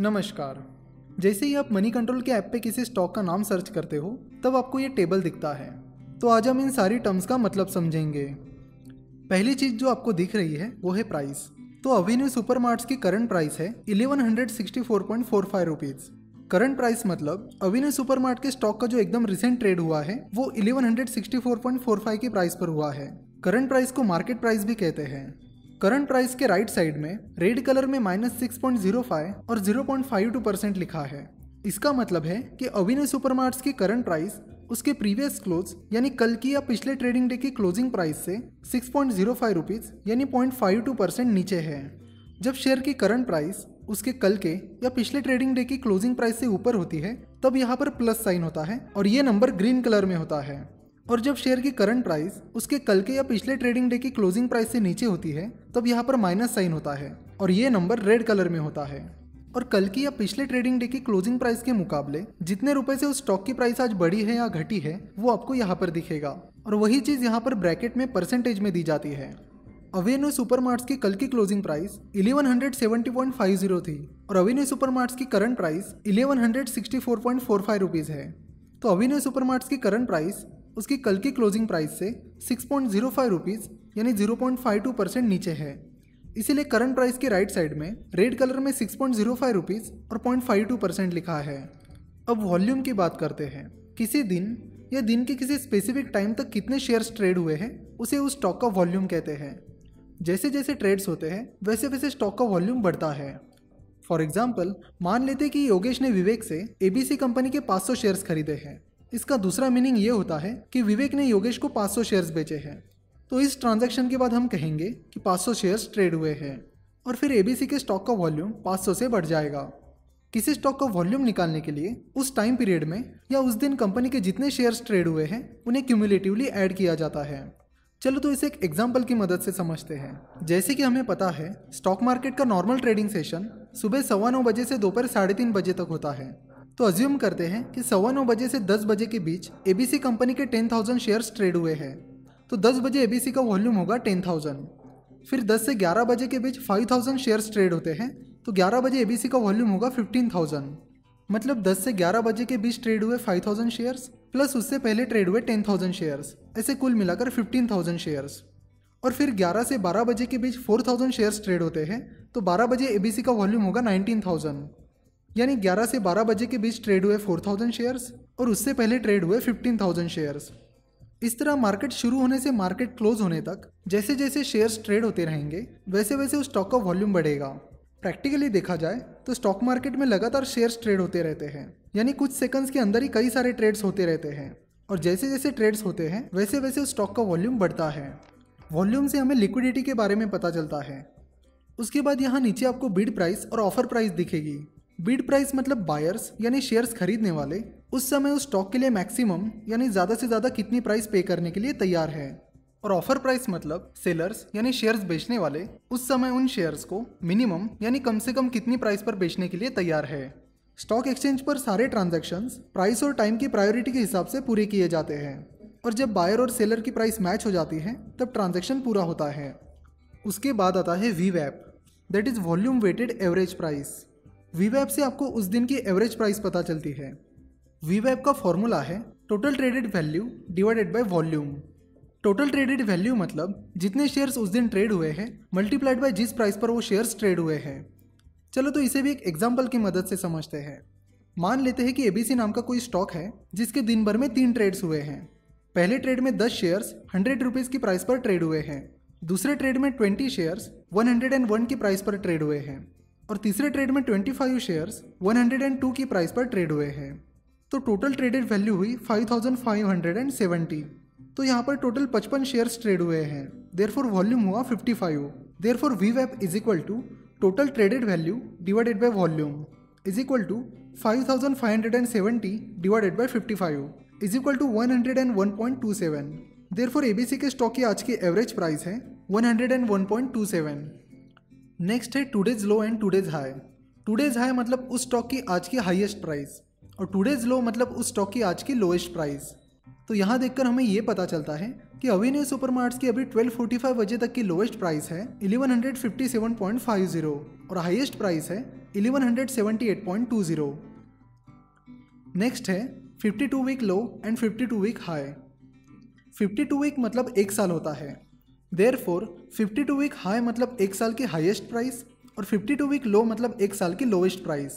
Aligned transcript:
नमस्कार। 0.00 0.64
जैसे 1.20 1.46
ही 1.46 1.54
आप 1.54 1.72
मनी 1.72 1.90
कंट्रोल 1.90 2.22
के 2.22 2.30
ऐप 2.30 2.48
पे 2.52 2.58
किसी 2.60 2.84
स्टॉक 2.84 3.14
का 3.14 3.22
नाम 3.22 3.42
सर्च 3.42 3.68
करते 3.68 3.96
हो, 3.96 4.18
तब 4.44 4.56
आपको 4.56 4.78
ये 4.78 4.88
टेबल 4.88 5.22
दिखता 5.22 5.52
है। 5.52 5.82
तो 6.18 6.28
आज 6.28 6.48
हम 6.48 6.60
इन 6.60 6.70
सारी 6.70 6.98
टर्म्स 6.98 7.26
का 7.26 7.38
मतलब 7.38 7.66
समझेंगे। 7.66 8.24
पहली 9.30 9.54
चीज़ 9.54 9.74
जो 9.74 9.88
आपको 9.88 10.12
दिख 10.12 10.36
रही 10.36 10.54
है, 10.54 10.72
वो 10.80 10.90
है 10.90 11.02
प्राइस 11.02 11.48
तो 11.84 11.90
अवेन्यू 11.90 12.28
सुपरमार्ट्स 12.28 12.84
की 12.84 12.96
करंट 12.96 13.28
प्राइस 13.28 13.58
है 13.58 13.82
eleven 13.88 14.20
hundred 14.20 14.50
sixty 14.50 14.80
four 14.80 15.02
point 15.02 15.26
four 15.26 15.44
five 15.44 15.66
rupees 15.66 16.10
current 16.50 16.76
price 16.76 17.06
मतलब 17.06 17.50
अवेन्यू 17.62 17.90
सुपरमार्ट 17.90 18.42
के 18.42 18.50
स्टॉक 18.50 18.80
का 18.80 18.86
जो 18.86 18.98
एकदम 18.98 19.26
रिसेंट 19.26 19.58
ट्रेड 19.58 19.80
हुआ 19.80 20.02
है, 20.02 20.28
वो 20.34 20.50
eleven 20.50 20.84
hundred 20.84 21.08
sixty 21.08 21.38
four 21.38 21.58
point 21.58 21.80
four 21.80 21.98
five 21.98 22.18
की 22.18 22.28
प्राइस 22.28 22.54
पर 22.54 22.68
हुआ 22.68 22.92
है। 22.92 23.20
करंट 23.44 23.68
प्राइस 23.68 23.92
को 23.92 24.02
मार्केट 24.02 24.40
प्राइस 24.40 24.64
भी 24.64 24.74
कहते 24.74 25.02
हैं। 25.02 25.49
करंट 25.82 26.06
प्राइस 26.08 26.34
के 26.34 26.46
राइट 26.46 26.70
साइड 26.70 26.96
में 26.96 27.18
रेड 27.38 27.60
कलर 27.66 27.86
में 27.86 27.98
minus 27.98 28.32
six 28.40 28.58
point 28.58 28.78
zero 28.78 29.02
five 29.02 29.50
और 29.50 29.58
zero 29.58 29.82
point 29.82 30.04
five 30.06 30.30
two 30.30 30.40
percent 30.40 30.76
लिखा 30.76 31.02
है। 31.02 31.28
इसका 31.66 31.92
मतलब 31.92 32.24
है 32.26 32.36
कि 32.58 32.66
अविनय 32.66 33.06
सुपरमार्ट्स 33.06 33.60
की 33.60 33.72
करंट 33.72 34.04
प्राइस, 34.04 34.32
उसके 34.70 34.92
प्रीवियस 34.92 35.38
क्लोज, 35.40 35.74
यानी 35.92 36.10
कल 36.12 36.34
की 36.34 36.52
या 36.54 36.60
पिछले 36.62 36.94
ट्रेडिंग 36.94 37.28
डे 37.28 37.36
की 37.36 37.50
क्लोजिंग 37.50 37.90
प्राइस 37.90 38.24
से 38.24 38.36
six 38.72 38.88
point 38.88 39.12
zero 39.12 39.34
five 39.34 39.54
rupees 39.54 39.90
यानी 40.08 40.24
पॉइंट 40.26 40.52
फाइव 40.54 40.80
टू 40.80 40.94
परसेंट 40.94 41.32
नीचे 41.32 41.60
है। 41.60 41.80
जब 42.42 42.54
शेयर 42.54 42.80
की 42.80 42.92
करंट 42.94 43.26
प्राइस, 43.26 43.64
उसके 43.88 44.12
कल 44.14 44.36
के 44.36 44.52
या 44.84 44.88
पिछले 44.90 45.20
ट्रेडिंग 45.20 45.54
डे 45.54 45.64
की 45.64 45.76
क्लोजिंग 45.78 46.14
प्राइस 46.16 46.38
से 46.40 46.46
ऊपर 46.48 46.74
होती 46.74 46.98
है, 46.98 47.14
तब 47.42 47.56
यहाँ 47.56 47.76
पर 47.76 47.88
प्लस 47.94 48.22
साइन 48.24 48.42
होता 48.42 48.64
है 48.64 48.78
और 48.96 49.06
ये 49.06 49.22
नंबर 49.22 49.50
ग्रीन 49.52 49.82
कलर 49.82 50.06
में 50.06 50.14
होता 50.16 50.40
है। 50.42 50.58
और 51.06 51.20
जब 51.20 51.34
शेयर 51.34 51.60
की 51.60 51.70
करंट 51.70 52.04
प्राइस 52.04 52.32
उसके 52.54 52.78
कल 52.78 53.00
के 53.02 53.12
या 53.12 53.22
पिछले 53.22 53.56
ट्रेडिंग 53.56 53.88
डे 53.90 53.98
की 53.98 54.10
क्लोजिंग 54.10 54.48
प्राइस 54.48 54.72
से 54.72 54.80
नीचे 54.80 55.06
होती 55.06 55.30
है, 55.30 55.48
तब 55.74 55.86
यहाँ 55.86 56.04
पर 56.04 56.16
माइनस 56.16 56.54
साइन 56.54 56.72
होता 56.72 56.92
है 56.94 57.16
और 57.40 57.50
ये 57.50 57.70
नंबर 57.70 57.98
रेड 57.98 58.22
कलर 58.22 58.48
में 58.48 58.58
होता 58.58 58.84
है। 58.84 59.00
और 59.56 59.64
कल 59.64 59.88
की 59.88 60.04
या 60.04 60.10
पिछले 60.10 60.46
ट्रेडिंग 60.46 60.78
डे 60.80 60.86
की 60.86 60.98
क्लोजिंग 61.00 61.38
प्राइस 61.38 61.62
के 61.62 61.72
मुकाबले 61.72 62.24
जितने 62.42 62.72
रुपए 62.72 62.96
से 62.96 63.06
उस 63.06 63.18
स्टॉक 63.18 63.44
की 63.46 63.52
प्राइस 63.52 63.80
आज 63.80 63.92
बढ़ी 63.92 64.22
है 64.22 64.36
या 64.36 64.46
घटी 64.48 64.78
है, 64.78 65.12
वो 65.18 65.30
आपको 65.30 65.54
यहाँ 65.54 65.76
पर 65.76 65.90
दिखेगा। 65.90 66.30
और 66.66 66.74
वही 66.74 67.00
चीज़ 67.00 67.24
यहाँ 67.24 67.40
पर 67.40 67.54
ब्रैकेट 67.54 67.96
में 67.96 68.12
परसेंटेज 68.12 68.58
में 68.58 68.72
दी 68.72 68.82
जाती 68.82 69.08
है। 69.08 69.34
अवेन्यू 69.94 70.30
सुपरमार्ट्स 70.30 70.84
की 70.84 70.96
कल 70.96 71.14
की 71.14 71.26
क्लोजिंग 71.26 71.62
प्राइस 71.62 71.98
1170.50 72.16 73.80
थी 73.80 73.96
और 74.30 74.36
अवेन्यू 74.36 74.64
सुपरमार्ट्स 74.64 75.14
की 75.14 75.24
करंट 75.24 75.56
प्राइस 75.56 75.94
1164.45 76.06 77.78
रुपीस 77.78 78.10
है। 78.10 78.30
तो 78.82 78.88
अवेन्यू 78.88 79.20
सुपरमार्ट्स 79.20 79.68
की 79.68 79.76
करंट 79.76 80.06
प्राइस 80.06 80.44
उसकी 80.76 80.96
कल 80.96 81.18
की 81.18 81.30
क्लोजिंग 81.30 81.66
प्राइस 81.68 81.98
से 81.98 82.10
six 82.40 82.64
point 82.64 82.88
zero 82.90 83.10
five 83.10 83.30
rupees 83.30 83.68
यानी 83.98 84.12
zero 84.12 84.34
point 84.36 84.58
five 84.58 84.80
two 84.82 84.92
percent 84.92 85.28
नीचे 85.28 85.52
है। 85.52 85.72
इसीलिए 86.36 86.64
करंट 86.64 86.94
प्राइस 86.94 87.18
के 87.18 87.28
राइट 87.28 87.50
साइड 87.50 87.76
में 87.78 87.90
रेड 88.14 88.38
कलर 88.38 88.58
में 88.60 88.70
six 88.72 88.94
point 88.94 89.14
zero 89.14 89.34
five 89.34 89.54
rupees 89.54 89.90
और 90.12 90.18
पॉइंट 90.18 90.42
फाइव 90.42 90.64
टू 90.64 90.76
परसेंट 90.76 91.14
लिखा 91.14 91.38
है। 91.38 91.58
अब 92.28 92.42
वॉल्यूम 92.42 92.82
की 92.82 92.92
बात 92.92 93.16
करते 93.16 93.44
हैं। 93.44 93.68
किसी 93.98 94.22
दिन 94.22 94.56
या 94.92 95.00
दिन 95.00 95.24
के 95.24 95.34
किसी 95.34 95.58
स्पेसिफिक 95.58 96.06
टाइम 96.06 96.32
तक 96.34 96.50
कितने 96.50 96.78
शेयर्स 96.78 97.12
ट्रेड 97.16 97.38
हुए 97.38 97.54
हैं, 97.54 97.96
उसे 97.96 98.18
उस 98.18 98.32
स्टॉक 98.32 98.60
का 98.60 98.68
वॉल्यूम 98.68 99.06
कहते 99.06 99.32
हैं। 99.32 99.58
जैसे 100.22 100.50
जैसे 100.50 100.74
ट्रेड्स 100.74 101.08
होते 101.08 101.30
हैं, 101.30 101.48
वैसे 101.64 101.88
वैसे 101.88 102.10
स्टॉक 102.10 102.38
का 102.38 102.44
वॉल्यूम 102.44 102.82
बढ़ता 102.82 103.12
है। 103.12 103.40
फॉर 104.08 104.22
एग्ज़ाम्पल 104.22 104.74
मान 105.02 105.26
लेते 105.26 105.48
कि 105.48 105.68
योगेश 105.68 106.00
ने 106.02 106.10
विवेक 106.10 106.44
से 106.44 106.64
एबीसी 106.82 107.16
कंपनी 107.16 107.50
के 107.50 107.60
500 107.60 107.94
शेयर्स 107.94 108.22
खरीदे 108.22 108.54
हैं। 108.54 108.80
इसका 109.12 109.36
दूसरा 109.36 109.68
मीनिंग 109.70 109.98
ये 109.98 110.08
होता 110.08 110.38
है 110.38 110.52
कि 110.72 110.82
विवेक 110.82 111.14
ने 111.14 111.24
योगेश 111.24 111.58
को 111.58 111.68
500 111.68 112.02
शेयर्स 112.02 112.30
बेचे 112.30 112.56
हैं। 112.56 112.82
तो 113.32 113.40
इस 113.40 113.60
ट्रांजैक्शन 113.60 114.08
के 114.08 114.16
बाद 114.16 114.34
हम 114.34 114.46
कहेंगे 114.48 114.90
कि 115.14 115.20
500 115.20 115.54
शेयर्स 115.54 115.88
ट्रेड 115.94 116.14
हुए 116.14 116.32
हैं 116.34 116.54
और 117.06 117.16
फिर 117.16 117.32
एबीसी 117.32 117.66
के 117.66 117.78
स्टॉक 117.78 118.06
का 118.06 118.12
वॉल्यूम 118.12 118.52
500 118.64 118.94
से 118.94 119.08
बढ़ 119.08 119.26
जाएगा। 119.26 119.62
किसी 120.32 120.54
स्टॉक 120.54 120.78
का 120.80 120.86
वॉल्यूम 120.86 121.22
निकालने 121.22 121.60
के 121.60 121.72
लिए 121.72 121.96
उस 122.16 122.34
टाइम 122.36 122.56
पीरियड 122.56 122.84
में 122.84 122.98
या 123.32 123.40
उस 123.40 123.54
दिन 123.54 123.74
कंपनी 123.76 124.10
के 124.10 124.20
जितने 124.20 124.50
शेयर्स 124.50 124.82
ट्रेड 124.86 125.08
हुए 125.08 125.24
हैं, 125.24 125.62
उन्हें 125.66 125.84
क्यूमुलेटिवली 125.86 126.46
ऐड 126.46 126.74
किया 126.74 126.94
जाता 126.94 127.22
है। 127.22 127.40
चलो 128.02 128.20
तो 128.20 128.32
इसे 128.32 128.46
एक 128.46 128.60
एग्ज़ाम्पल 128.64 129.04
की 129.04 129.14
मदद 129.14 129.40
से 129.40 129.52
समझते 129.52 129.94
हैं। 129.94 130.46
जैसे 130.46 130.74
कि 130.74 130.82
हमें 130.82 131.04
पता 131.04 131.30
है 131.30 131.48
स्टॉक 131.72 132.02
मार्केट 132.02 132.36
का 132.36 132.44
नॉर्मल 132.44 132.78
ट्रेडिंग 132.78 133.08
सेशन 133.08 133.48
सुबह 133.74 134.02
सवा 134.02 134.30
नौ 134.30 134.42
बजे 134.42 134.64
से 134.64 134.78
दोपहर 134.78 135.06
साढ़े 135.06 135.34
तीन 135.34 135.52
बजे 135.52 135.72
तक 135.72 135.86
होता 135.90 136.12
है। 136.12 136.28
तो 136.78 136.84
अज्यूम 136.84 137.16
करते 137.16 137.46
हैं 137.46 137.62
कि 137.72 137.82
सवा 137.82 138.10
नौ 138.12 138.24
बजे 138.24 138.48
से 138.48 138.58
दस 138.66 138.84
बजे 138.84 139.06
के 139.06 139.18
बीच 139.20 139.50
एबीसी 139.68 139.98
कंपनी 139.98 140.34
के 140.34 140.46
टेन 140.46 140.68
थाउज़ेंड 140.68 141.00
शेयर्स 141.00 141.32
ट्रेड 141.36 141.56
हुए 141.56 141.74
हैं। 141.74 141.94
तो 142.50 142.56
दस 142.58 142.78
बजे 142.78 143.02
एबीसी 143.02 143.32
का 143.32 143.40
वॉल्यूम 143.40 143.74
होगा 143.74 143.96
टेन 144.04 144.20
थाउज़ेंड 144.20 144.66
फिर 145.26 145.42
दस 145.44 145.66
से 145.66 145.74
ग्यारह 145.74 146.04
बजे 146.04 146.26
के 146.26 146.38
बीच 146.38 146.58
फाइव 146.58 146.86
थाउज़ेंड 146.90 147.18
शेयर्स 147.18 147.50
ट्रेड 147.52 147.72
होते 147.72 147.92
हैं 147.92 148.08
तो 148.44 148.52
ग्यारह 148.52 148.80
बजे 148.80 149.00
एबीसी 149.00 149.28
का 149.28 149.38
वॉल्यूम 149.38 149.70
होगा 149.70 149.88
फिफ्टीन 149.90 150.28
थाउज़ेंड 150.28 150.76
मतलब 151.28 151.62
दस 151.62 151.84
से 151.84 151.92
ग्यारह 151.94 152.20
बजे 152.22 152.44
के 152.44 152.56
बीच 152.58 152.82
ट्रेड 152.82 153.04
हुए 153.04 153.16
फाइव 153.20 153.42
थाउज़ेंड 153.46 153.70
शेयर्स 153.70 154.08
प्लस 154.32 154.56
उससे 154.56 154.78
पहले 154.80 155.04
ट्रेड 155.04 155.28
हुए 155.28 155.40
टेन 155.42 155.62
थाउज़ेंड 155.68 155.94
शेयर्स 155.94 156.34
ऐसे 156.58 156.74
कुल 156.76 156.94
मिलाकर 156.94 157.30
फिफ्टीन 157.30 157.66
थाउज़ेंड 157.66 157.98
शेयर्स 157.98 158.42
और 159.02 159.12
फिर 159.12 159.30
11 159.36 159.64
से 159.64 159.78
12 159.80 160.04
बजे 160.06 160.26
के 160.26 160.38
बीच 160.38 160.58
4000 160.60 161.10
शेयर्स 161.12 161.42
ट्रेड 161.44 161.62
होते 161.62 161.84
हैं 161.84 162.00
तो 162.34 162.40
12 162.48 162.68
बजे 162.68 162.86
एबीसी 162.86 163.22
का 163.22 163.32
वॉल्यूम 163.32 163.62
होगा 163.62 163.80
19000 163.82 164.79
यानी 165.36 165.56
11 165.56 165.86
से 165.86 165.98
12 166.00 166.24
बजे 166.24 166.46
के 166.46 166.58
बीच 166.58 166.82
ट्रेड 166.84 167.04
हुए 167.04 167.18
4000 167.18 167.70
शेयर्स 167.70 168.12
और 168.38 168.48
उससे 168.48 168.72
पहले 168.72 168.98
ट्रेड 168.98 169.24
हुए 169.24 169.40
15000 169.40 170.08
शेयर्स 170.08 170.50
इस 171.22 171.38
तरह 171.38 171.56
मार्केट 171.56 171.92
शुरू 171.92 172.20
होने 172.20 172.38
से 172.40 172.50
मार्केट 172.50 172.96
क्लोज 172.98 173.20
होने 173.20 173.40
तक 173.40 173.70
जैसे 173.88 174.14
जैसे 174.14 174.44
शेयर्स 174.44 174.78
ट्रेड 174.84 175.04
होते 175.04 175.24
रहेंगे 175.24 175.66
वैसे 175.88 176.16
वैसे 176.16 176.36
उस 176.36 176.46
स्टॉक 176.46 176.70
का 176.70 176.78
वॉल्यूम 176.78 177.12
बढ़ेगा। 177.12 177.48
प्रैक्टिकली 178.02 178.48
देखा 178.48 178.76
जाए 178.76 178.98
तो 179.26 179.34
स्टॉक 179.34 179.62
मार्केट 179.62 179.96
में 179.96 180.06
लगातार 180.06 180.44
शेयर्स 180.44 180.78
ट्रेड 180.82 181.00
होते 181.00 181.22
रहते 181.22 181.46
हैं। 181.46 181.64
यानी 181.96 182.12
कुछ 182.12 182.32
सेकंड्स 182.32 182.70
के 182.70 182.78
अंदर 182.78 183.02
ही 183.02 183.08
कई 183.08 183.30
सारे 183.30 183.52
ट्रेड्स 183.52 183.84
होते 183.84 184.06
रहते 184.06 184.28
हैं। 184.28 184.56
और 184.88 184.98
जैसे 184.98 185.30
जैसे 185.30 185.50
ट्रेड्स 185.50 185.84
होते 185.84 186.08
हैं 186.08 186.28
वैसे 186.34 186.58
वैसे 186.58 186.80
उस 186.80 186.90
स्टॉक 186.90 187.14
का 187.16 187.22
वॉल्यूम 187.22 187.58
बढ़ता 187.58 187.88
है। 187.90 188.08
वॉल्यूम 188.72 189.06
से 189.08 189.18
हमें 189.18 189.34
लिक्विडिटी 189.36 189.82
के 189.82 189.94
बारे 189.94 190.14
में 190.14 190.28
पता 190.30 190.50
चलता 190.50 190.82
है। 190.82 190.98
उसके 191.78 192.00
बाद 192.00 192.22
यहाँ 192.22 192.40
नीचे 192.40 192.66
आपको 192.66 192.88
बिड 192.88 193.14
प्राइस 193.14 193.46
और 193.46 193.60
ऑफ़र 193.60 193.86
प्राइस 193.86 194.10
दिखेगी। 194.12 194.58
बीड 195.00 195.26
प्राइस 195.26 195.54
मतलब 195.54 195.84
बायर्स 195.86 196.30
यानी 196.40 196.60
शेयर्स 196.60 196.92
खरीदने 196.92 197.30
वाले, 197.30 197.62
उस 197.92 198.08
समय 198.10 198.30
उस 198.30 198.42
स्टॉक 198.42 198.72
के 198.72 198.78
लिए 198.78 198.90
मैक्सिमम 198.90 199.50
यानी 199.68 199.88
ज़्यादा 199.88 200.14
से 200.14 200.26
ज़्यादा 200.26 200.48
कितनी 200.48 200.80
प्राइस 200.80 201.06
पे 201.06 201.22
करने 201.22 201.50
के 201.50 201.60
लिए 201.60 201.72
तैयार 201.74 202.10
है। 202.10 202.28
और 202.84 202.92
ऑफ़र 202.92 203.18
प्राइस 203.18 203.48
मतलब 203.50 203.92
सेलर्स 203.96 204.44
यानी 204.54 204.72
शेयर्स 204.72 205.04
बेचने 205.04 205.38
वाले, 205.38 205.64
उस 205.90 206.06
समय 206.08 206.30
उन 206.30 206.46
शेयर्स 206.48 206.84
को 206.84 207.04
मिनिमम 207.24 207.68
यानी 207.82 207.98
कम 208.00 208.18
से 208.18 208.32
कम 208.32 208.48
कितनी 208.48 208.76
प्राइस 208.76 209.02
पर 209.02 209.14
बेचने 209.14 209.48
के 209.48 209.56
लिए 209.56 209.70
तैयार 209.70 210.04
है। 210.04 210.22
स्टॉक 210.78 211.06
एक्सचेंज 211.06 211.40
पर 211.40 211.58
सारे 211.58 211.86
ट्रांजेक्शन 211.88 212.48
प्राइस 212.74 213.02
और 213.02 213.14
टाइम 213.14 213.36
की 213.36 213.48
प्रायोरिटी 213.48 213.92
के 213.92 213.98
हिसाब 213.98 214.26
से 214.26 214.40
पूरे 214.40 214.66
किए 214.66 214.88
जाते 214.88 215.14
हैं। 215.14 215.34
और 215.84 215.94
जब 215.94 216.12
बायर 216.12 216.40
और 216.40 216.50
सेलर 216.50 216.80
की 216.80 216.90
प्राइस 216.90 217.20
मैच 217.20 217.46
हो 217.46 217.50
जाती 217.50 217.78
है, 217.78 217.94
तब 218.20 218.32
ट्रांजेक्शन 218.32 218.80
पूरा 218.80 219.02
होता 219.02 219.30
है। 219.30 219.54
उसके 220.26 220.52
बाद 220.52 220.76
आता 220.76 220.94
है 220.94 221.10
we 221.12 221.30
वैप 221.30 221.66
that 222.10 222.28
is 222.28 222.40
volume 222.40 222.80
weighted 222.80 223.18
average 223.22 223.54
price 223.54 223.96
वीवैप 224.54 224.88
से 224.88 225.02
आपको 225.02 225.26
उस 225.30 225.44
दिन 225.46 225.66
की 225.66 225.76
एवरेज 225.88 226.14
प्राइस 226.14 226.38
पता 226.40 226.62
चलती 226.62 226.90
है। 226.92 227.12
वीवैप 227.82 228.22
का 228.24 228.32
फॉर्मूला 228.32 228.80
है 228.80 228.98
total 229.28 229.54
traded 229.54 229.86
value 229.94 230.30
divided 230.50 230.92
by 230.92 231.02
volume 231.02 231.54
total 232.24 232.50
traded 232.50 232.82
value 232.82 233.14
मतलब 233.14 233.72
जितने 233.76 234.08
शेयर्स 234.08 234.38
उस 234.38 234.48
दिन 234.48 234.68
ट्रेड 234.68 234.92
हुए 234.92 235.10
हैं 235.10 235.28
मल्टीप्लाइड 235.54 236.00
बाय 236.00 236.12
जिस 236.12 236.32
प्राइस 236.32 236.56
पर 236.56 236.70
वो 236.70 236.80
शेयर्स 236.80 237.18
ट्रेड 237.18 237.40
हुए 237.40 237.56
हैं। 237.56 237.78
चलो 238.52 238.70
तो 238.70 238.80
इसे 238.80 239.02
भी 239.02 239.10
एक 239.10 239.22
एग्ज़ाम्पल 239.26 239.68
की 239.68 239.78
मदद 239.78 240.04
से 240.04 240.16
समझते 240.16 240.58
हैं। 240.58 240.80
मान 241.36 241.60
लेते 241.60 241.82
हैं 241.82 241.94
कि 241.94 242.06
एबीसी 242.06 242.34
नाम 242.34 242.52
का 242.52 242.60
कोई 242.62 242.80
स्टॉक 242.80 243.12
है 243.12 243.32
जिसके 243.54 243.82
दिन 243.82 244.04
भर 244.04 244.16
में 244.16 244.28
तीन 244.34 244.52
ट्रेड्स 244.52 244.82
हुए 244.84 245.00
हैं। 245.00 245.24
पहले 245.74 245.98
ट्रेड 245.98 246.20
में 246.20 246.36
दस 246.36 246.52
शेयर्स 246.52 246.94
हंड्रेड 247.14 247.42
रुपीज़ 247.42 247.70
की 247.70 247.78
प्राइस 247.78 248.04
पर 248.04 248.18
ट्रेड 248.18 248.42
हुए 248.42 248.60
हैं। 248.62 248.82
दूसरे 249.24 249.54
ट्रेड 249.54 249.78
में 249.78 249.90
twenty 249.92 250.28
shares 250.30 250.70
one 250.92 251.08
hundred 251.08 251.32
and 251.32 251.46
one 251.46 251.66
की 251.66 251.74
प्राइस 251.76 252.02
पर 252.02 252.16
ट्रेड 252.18 252.42
हुए 252.42 252.58
हैं। 252.58 252.80
और 253.30 253.36
तीसरे 253.36 253.68
ट्रेड 253.70 253.90
में 253.90 254.02
25 254.02 254.58
शेयर्स 254.58 255.02
102 255.24 255.92
की 255.96 256.04
प्राइस 256.04 256.32
पर 256.32 256.44
ट्रेड 256.44 256.72
हुए 256.72 256.86
हैं। 256.86 257.10
तो 257.72 257.78
टोटल 257.78 258.14
ट्रेडेड 258.14 258.44
वैल्यू 258.44 258.74
हुई 258.76 258.96
5570 259.10 260.82
तो 261.36 261.44
यहाँ 261.44 261.62
पर 261.62 261.76
टोटल 261.76 262.06
55 262.14 262.44
शेयर्स 262.44 262.80
ट्रेड 262.82 263.02
हुए 263.02 263.20
हैं। 263.24 263.44
देर 263.76 263.90
फॉर 263.90 264.06
वॉल्यूम 264.06 264.42
हुआ 264.42 264.62
55 264.70 265.30
there 265.62 265.76
for 265.76 265.92
we 265.96 266.10
वेप 266.12 266.32
is 266.42 266.56
equal 266.56 266.78
to 266.80 267.02
total 267.40 267.68
traded 267.68 268.04
value 268.04 268.40
divided 268.62 269.00
by 269.00 269.10
volume 269.10 269.64
is 270.06 270.20
equal 270.20 270.42
to 270.42 270.62
5570 271.04 272.52
divided 272.80 273.16
by 273.16 273.26
55 273.28 274.24
is 274.24 274.36
equal 274.36 274.56
to 274.56 274.66
101.27 274.78 276.34
therefore 276.88 277.04
ABC 277.04 277.36
के 277.36 277.50
stock 277.50 277.74
की 277.74 277.82
आज 277.82 278.02
की 278.02 278.18
एवरेज 278.22 278.52
प्राइस 278.52 278.86
है 278.86 278.96
101.27 279.32 281.09
next 281.80 282.16
है 282.16 282.24
today's 282.24 282.64
low 282.64 282.82
and 282.84 282.98
today's 283.00 283.28
high 283.28 283.52
today's 284.06 284.36
high 284.38 284.52
मतलब 284.52 284.88
उस 284.92 285.02
stock 285.02 285.28
की 285.30 285.38
आज 285.48 285.68
की 285.68 285.76
हाईएस्ट 285.76 286.20
प्राइस 286.20 286.60
और 287.00 287.06
टूडेज 287.06 287.44
लो 287.44 287.60
मतलब 287.60 287.88
उस 287.88 288.08
स्टॉक 288.08 288.32
की 288.32 288.42
आज 288.42 288.62
की 288.62 288.74
लोएस्ट 288.74 289.12
प्राइस 289.12 289.42
तो 290.08 290.14
यहाँ 290.14 290.38
देखकर 290.38 290.66
हमें 290.66 290.84
ये 290.84 291.00
पता 291.00 291.26
चलता 291.26 291.52
है 291.52 291.68
कि 292.02 292.08
अविनय 292.08 292.44
सुपरमार्ट्स 292.44 292.98
की 292.98 293.08
अभी 293.08 293.24
1245 293.24 293.94
बजे 293.94 294.16
तक 294.16 294.32
की 294.32 294.42
लोएस्ट 294.42 294.78
प्राइस 294.78 295.10
है 295.10 295.38
1157.50 295.40 297.24
और 297.70 297.78
हाईएस्ट 297.78 298.18
प्राइस 298.18 298.50
है 298.50 298.58
1178.20 298.96 300.72
नेक्स्ट 302.36 302.68
है 302.68 302.80
52 303.26 303.64
week 303.64 303.82
low 303.82 304.20
and 304.24 304.38
52 304.38 304.72
week 304.72 304.98
high 305.02 305.32
52 306.42 306.80
week 306.80 306.98
मतलब 306.98 307.34
एक 307.38 307.52
साल 307.52 307.70
होता 307.70 307.92
है। 307.92 308.29
Therefore 308.96 309.48
fifty 309.56 309.84
two 309.84 309.94
week 309.94 310.14
high 310.16 310.40
मतलब 310.40 310.76
एक 310.80 310.94
साल 310.94 311.12
की 311.12 311.24
हाईएस्ट 311.24 311.64
प्राइस 311.64 312.04
और 312.38 312.44
52 312.44 312.82
वीक 312.82 313.06
लो 313.06 313.24
मतलब 313.24 313.58
एक 313.60 313.74
साल 313.74 313.94
की 313.94 314.04
लोएस्ट 314.04 314.44
प्राइस 314.44 314.72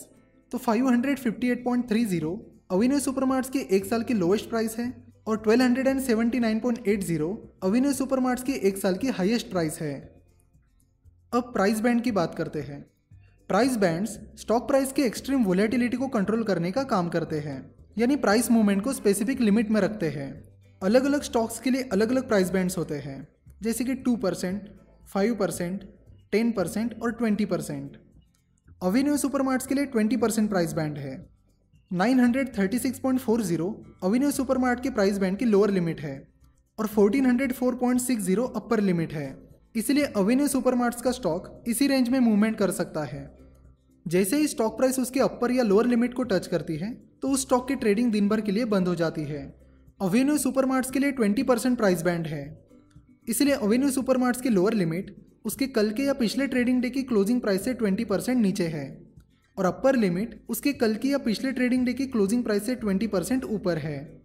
तो 0.52 0.58
558.30 0.58 2.38
अविनय 2.72 3.00
सुपरमार्ट्स 3.00 3.50
की 3.50 3.60
एक 3.60 3.86
साल 3.86 4.04
की 4.04 4.14
लोएस्ट 4.14 4.50
प्राइस 4.50 4.78
है 4.78 5.04
और 5.28 5.44
1279.80 5.48 7.38
अविनय 7.64 7.94
सुपरमार्ट्स 7.94 8.44
की 8.44 8.54
एक 8.54 8.78
साल 8.78 8.96
की 8.96 9.08
हाइएस्ट 9.08 9.50
प्राइस 9.50 9.80
है. 9.82 10.24
अब 11.34 11.42
प्राइस 11.42 11.80
बैंड 11.80 12.02
की 12.02 12.12
बात 12.12 12.36
करते 12.36 12.62
हैं. 12.62 12.86
प्राइस 13.48 13.78
बैंड्स 13.78 14.20
स्टॉक 14.38 14.68
प्राइस 14.68 14.92
की 14.92 15.02
एक्सट्रीम 15.02 15.44
वोलेटिलिटी 15.44 15.98
को 15.98 16.08
कंट्रोल 16.08 16.44
करने 16.44 16.72
का 16.72 16.84
काम 16.84 17.10
करते 17.10 17.40
हैं. 17.40 17.76
यानी 17.98 18.16
प्राइस 18.16 18.52
मूवमेंट 18.52 18.84
को 18.84 18.94
स्पेसिफिक 18.94 19.42
लिमिट 19.42 19.72
में 19.72 19.82
रखते 19.82 20.10
हैं. 20.10 20.44
अलग 20.84 21.06
अलग 21.06 21.22
स्टॉक्स 21.22 21.60
के 21.60 21.70
लिए 21.70 21.84
अलग 21.84 22.12
अलग 22.12 22.28
प्राइस 22.28 22.50
बैंड्स 22.50 22.78
होते 22.78 22.96
हैं. 22.96 23.28
जैसे 23.64 23.84
कि 23.84 23.94
two 23.96 24.16
percent, 24.16 24.62
five 25.14 25.36
percent, 25.36 25.84
ten 26.32 26.52
percent 26.52 27.02
और 27.02 27.12
ट्वेंटी 27.12 27.46
परसेंट। 27.46 27.98
अविन्यू 28.84 29.18
सुपरमार्ट्स 29.18 29.68
के 29.68 29.76
लिए 29.76 29.86
ट्वेंटी 29.86 30.18
परसेंट 30.18 30.50
प्राइस 30.50 30.74
बैंड 30.74 30.98
है। 30.98 31.14
936.40 31.92 33.70
अविन्यू 34.04 34.32
सुपरमार्ट 34.32 34.80
के 34.80 34.90
प्राइस 34.90 35.18
बैंड 35.18 35.38
की 35.38 35.46
लोअर 35.46 35.70
लिमिट 35.70 36.02
है 36.02 36.16
और 36.80 36.88
1404.60 36.88 38.48
अपर 38.56 38.80
लिमिट 38.80 39.14
है। 39.14 39.38
इसलिए 39.76 40.06
अवेन्यू 40.06 40.48
सुपरमार्ट्स 40.48 41.02
का 41.02 41.12
स्टॉक 41.12 41.64
इसी 41.68 41.88
रेंज 41.88 42.10
में 42.10 42.20
मूवमेंट 42.20 42.58
कर 42.58 42.72
सकता 42.72 43.04
है। 43.04 43.38
जैसे 44.06 44.38
ही 44.38 44.48
स्टॉक 44.48 44.78
प्राइस 44.78 45.00
उसके 45.00 45.20
अपर 45.20 45.52
या 45.52 45.64
लोअर 45.64 45.86
लिमिट 45.86 46.14
को 46.14 46.24
टच 46.24 46.48
करती 46.48 46.76
है 46.78 46.94
तो 47.22 47.30
उस 47.30 47.42
स्टॉक 47.42 47.68
की 47.68 47.76
ट्रेडिंग 47.76 48.12
दिन 48.12 48.30
भर 48.30 48.42
के 48.42 48.52
लिए 48.52 48.66
बंद 48.66 48.88
हो 48.88 48.96
जाती 48.96 49.22
है। 49.22 49.56
अवेन्यू 50.02 50.38
सुपरमार्ट्स 50.38 50.92
के 50.92 51.00
लिए 51.00 51.12
20 51.12 51.44
परसेंट 51.44 51.78
प्राइस 51.78 52.02
बैंड 52.02 52.28
है। 52.28 52.63
इसलिए 53.30 53.54
अवेन्यू 53.54 53.92
सुपरमार्ट्स 53.92 54.42
की 54.42 54.50
लोअर 54.50 54.74
लिमिट 54.74 55.16
उसके 55.46 55.68
कल 55.68 55.92
के 55.92 56.04
या 56.04 56.14
पिछले 56.14 56.48
ट्रेडिंग 56.48 56.82
डे 56.82 56.90
की 56.90 57.04
क्लोजिंग 57.04 57.42
प्राइस 57.42 57.66
से 57.66 57.74
20 57.74 58.06
परसेंट 58.06 58.42
नीचे 58.42 58.68
है। 58.68 59.04
और 59.58 59.66
अपर 59.66 59.96
लिमिट 59.96 60.46
उसके 60.50 60.74
कल 60.74 60.96
की 60.96 61.12
या 61.12 61.18
पिछले 61.18 61.52
ट्रेडिंग 61.52 61.86
डे 61.86 61.94
की 61.94 62.06
क्लोजिंग 62.06 62.44
प्राइस 62.44 62.66
से 62.66 62.76
20 62.76 63.08
परसेंट 63.08 63.44
ऊपर 63.44 63.78
है। 63.78 64.22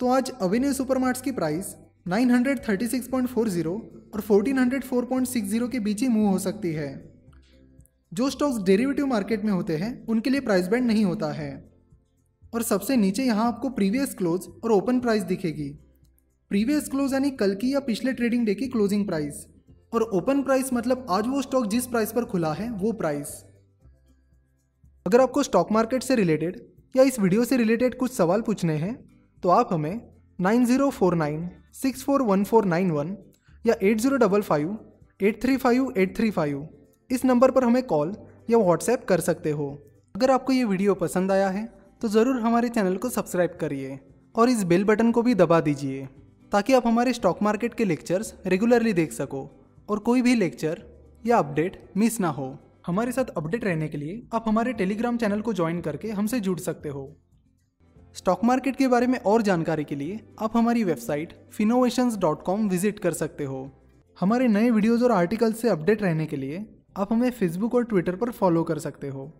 तो 0.00 0.08
आज 0.08 0.30
अवेन्यू 0.30 0.72
सुपरमार्ट्स 0.72 1.22
की 1.22 1.32
प्राइस 1.32 1.76
936.40 2.08 3.80
और 4.14 4.20
1404.60 4.20 5.68
के 5.68 5.80
बीच 5.80 6.02
ही 6.02 6.08
मूव 6.08 6.28
हो 6.28 6.38
सकती 6.38 6.72
है। 6.72 7.12
जो 8.14 8.30
स्टॉक्स 8.30 8.62
डेरिवेटिव 8.62 9.06
मार्केट 9.06 9.44
में 9.44 9.52
होते 9.52 9.76
हैं, 9.76 10.06
उनके 10.06 10.30
लिए 10.30 10.40
प्राइस 10.40 10.68
बैंड 10.68 10.86
नहीं 10.86 11.04
होता 11.04 11.32
है। 11.32 11.70
और 12.54 12.62
सबसे 12.62 12.96
नीचे 12.96 13.24
यहाँ 13.24 13.46
आपको 13.46 13.68
प्रीवियस 13.68 14.14
क्लोज 14.14 14.40
और 14.64 14.72
ओपन 14.72 15.00
प्राइस 15.00 15.22
दिखेगी। 15.22 15.89
प्रीवियस 16.50 16.88
क्लोज 16.88 17.12
यानी 17.12 17.30
कल 17.30 17.54
की 17.54 17.72
या 17.72 17.80
पिछले 17.80 18.12
ट्रेडिंग 18.12 18.46
डे 18.46 18.54
की 18.54 18.66
क्लोजिंग 18.68 19.04
प्राइस। 19.06 19.34
और 19.94 20.02
ओपन 20.02 20.40
प्राइस 20.42 20.72
मतलब 20.72 21.06
आज 21.10 21.26
वो 21.28 21.42
स्टॉक 21.42 21.66
जिस 21.66 21.86
प्राइस 21.86 22.12
पर 22.12 22.24
खुला 22.24 22.52
है, 22.52 22.70
वो 22.70 22.92
प्राइस। 22.92 23.28
अगर 25.06 25.20
आपको 25.20 25.42
स्टॉक 25.42 25.70
मार्केट 25.72 26.02
से 26.02 26.16
रिलेटेड 26.16 26.58
या 26.94 27.02
इस 27.02 27.18
वीडियो 27.20 27.44
से 27.44 27.56
रिलेटेड 27.56 27.96
कुछ 27.98 28.12
सवाल 28.12 28.40
पूछने 28.42 28.76
हैं 28.76 28.94
तो 29.42 29.48
आप 29.50 29.72
हमें 29.72 30.00
nine 30.38 30.66
zero 30.66 30.90
four 30.90 31.14
nine 31.14 31.48
six 31.74 32.04
four 32.04 32.22
one 32.24 32.44
four 32.44 32.64
nine 32.66 32.90
one 32.90 33.16
या 33.64 33.74
eight 33.82 34.00
zero 34.00 34.16
double 34.18 34.42
five 34.42 34.76
eight 35.20 35.42
three 35.42 35.56
five 35.58 35.92
eight 35.96 36.16
three 36.16 36.30
five 36.32 36.68
इस 37.10 37.24
नंबर 37.24 37.50
पर 37.50 37.64
हमें 37.64 37.82
कॉल 37.86 38.14
या 38.50 38.58
व्हाट्सएप 38.58 39.04
कर 39.08 39.20
सकते 39.22 39.50
हो। 39.52 39.72
अगर 40.14 40.30
आपको 40.32 40.52
ये 40.52 40.64
वीडियो 40.66 40.94
पसंद 40.96 41.32
आया 41.32 41.48
है 41.50 41.68
तो 42.02 42.08
ज़रूर 42.10 42.40
हमारे 42.40 42.68
चैनल 42.70 42.96
को 42.96 43.08
सब्सक्राइब 43.10 43.58
करिए 43.60 43.98
और 44.34 44.50
इस 44.50 44.64
बेल 44.64 44.84
बटन 44.86 45.12
को 45.12 45.22
भी 45.22 45.34
दबा 45.36 45.60
दीजिए। 45.60 46.08
ताकि 46.52 46.72
आप 46.74 46.86
हमारे 46.86 47.12
स्टॉक 47.12 47.42
मार्केट 47.42 47.74
के 47.74 47.84
लेक्चर्स 47.84 48.34
रेगुलरली 48.46 48.92
देख 48.92 49.12
सको 49.12 49.48
और 49.88 49.98
कोई 49.98 50.22
भी 50.22 50.34
लेक्चर 50.34 50.82
या 51.26 51.38
अपडेट 51.38 51.82
मिस 51.96 52.20
ना 52.20 52.28
हो। 52.28 52.56
हमारे 52.86 53.12
साथ 53.12 53.24
अपडेट 53.36 53.64
रहने 53.64 53.88
के 53.88 53.98
लिए 53.98 54.22
आप 54.34 54.44
हमारे 54.48 54.72
टेलीग्राम 54.72 55.16
चैनल 55.16 55.40
को 55.40 55.52
ज्वाइन 55.52 55.80
करके 55.80 56.10
हमसे 56.10 56.40
जुड़ 56.40 56.58
सकते 56.58 56.88
हो। 56.88 57.04
स्टॉक 58.14 58.44
मार्केट 58.44 58.76
के 58.76 58.88
बारे 58.88 59.06
में 59.06 59.18
और 59.18 59.42
जानकारी 59.42 59.84
के 59.84 59.94
लिए 59.94 60.20
आप 60.42 60.56
हमारी 60.56 60.84
website 60.84 61.34
Finnovations 61.52 62.16
dot 62.18 62.42
com 62.42 62.68
visit 62.68 62.98
कर 62.98 63.12
सकते 63.12 63.44
हो। 63.44 63.60
हमारे 64.16 64.48
नए 64.48 64.70
वीडियोज़ 64.70 65.04
और 65.04 65.12
आर्टिकल्स 65.12 65.60
से 65.60 65.68
अपडेट 65.68 66.02
रहने 66.02 66.26
के 66.26 66.36
लिए 66.36 66.64
आप 66.96 67.12
हमें 67.12 67.30
फेसबुक 67.30 67.74
और 67.74 67.84
ट्विटर 67.84 68.16
पर 68.16 68.30
फॉलो 68.30 68.64
कर 68.64 68.78
सकते 68.78 69.08
हो। 69.08 69.30